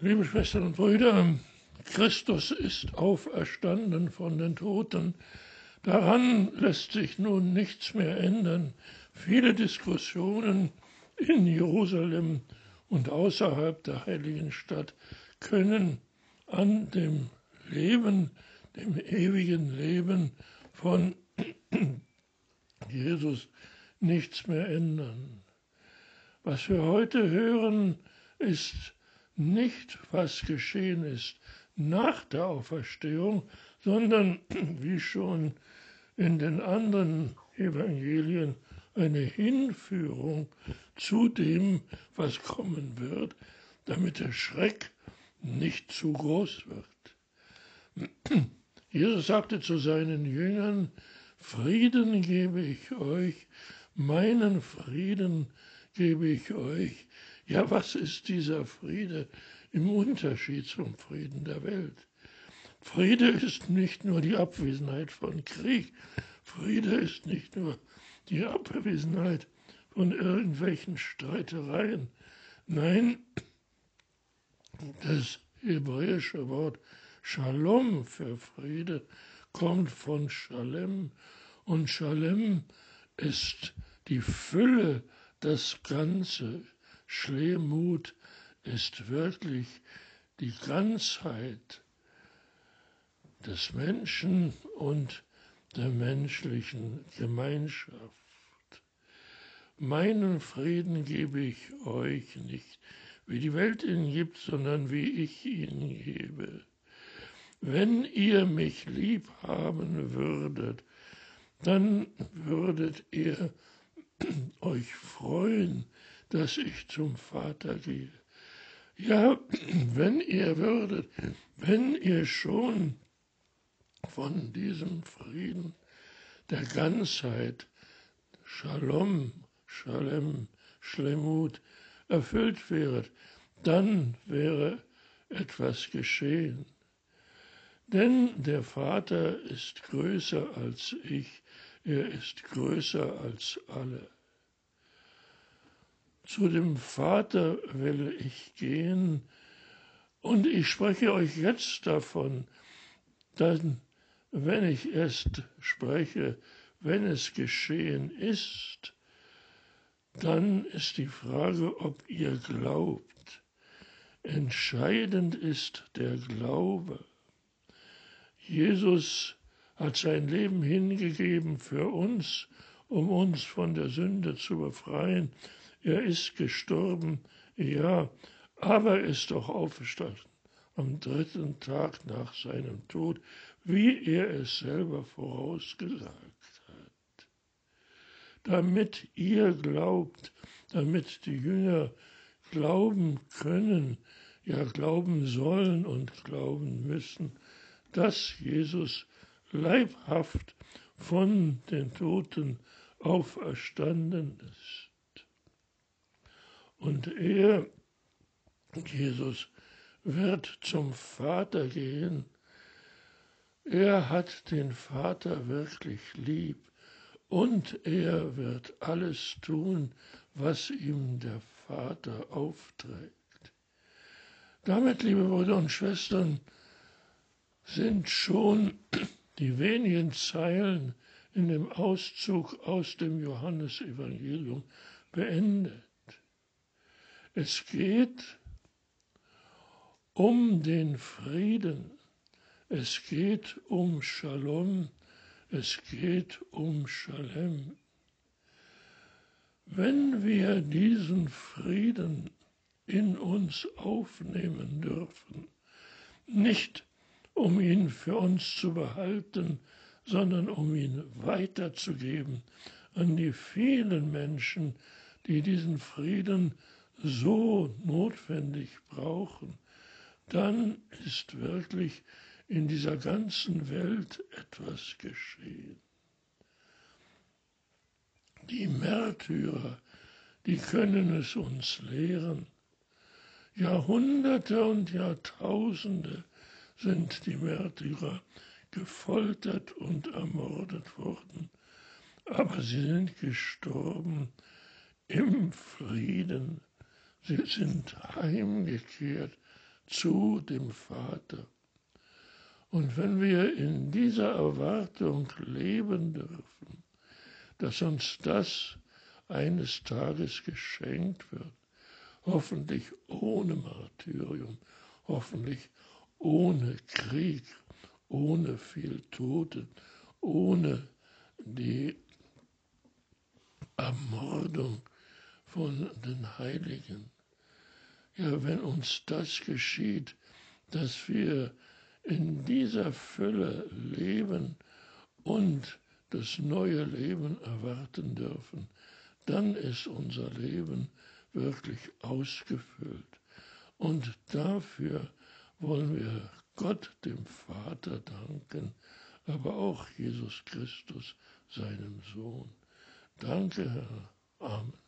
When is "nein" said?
72.66-73.18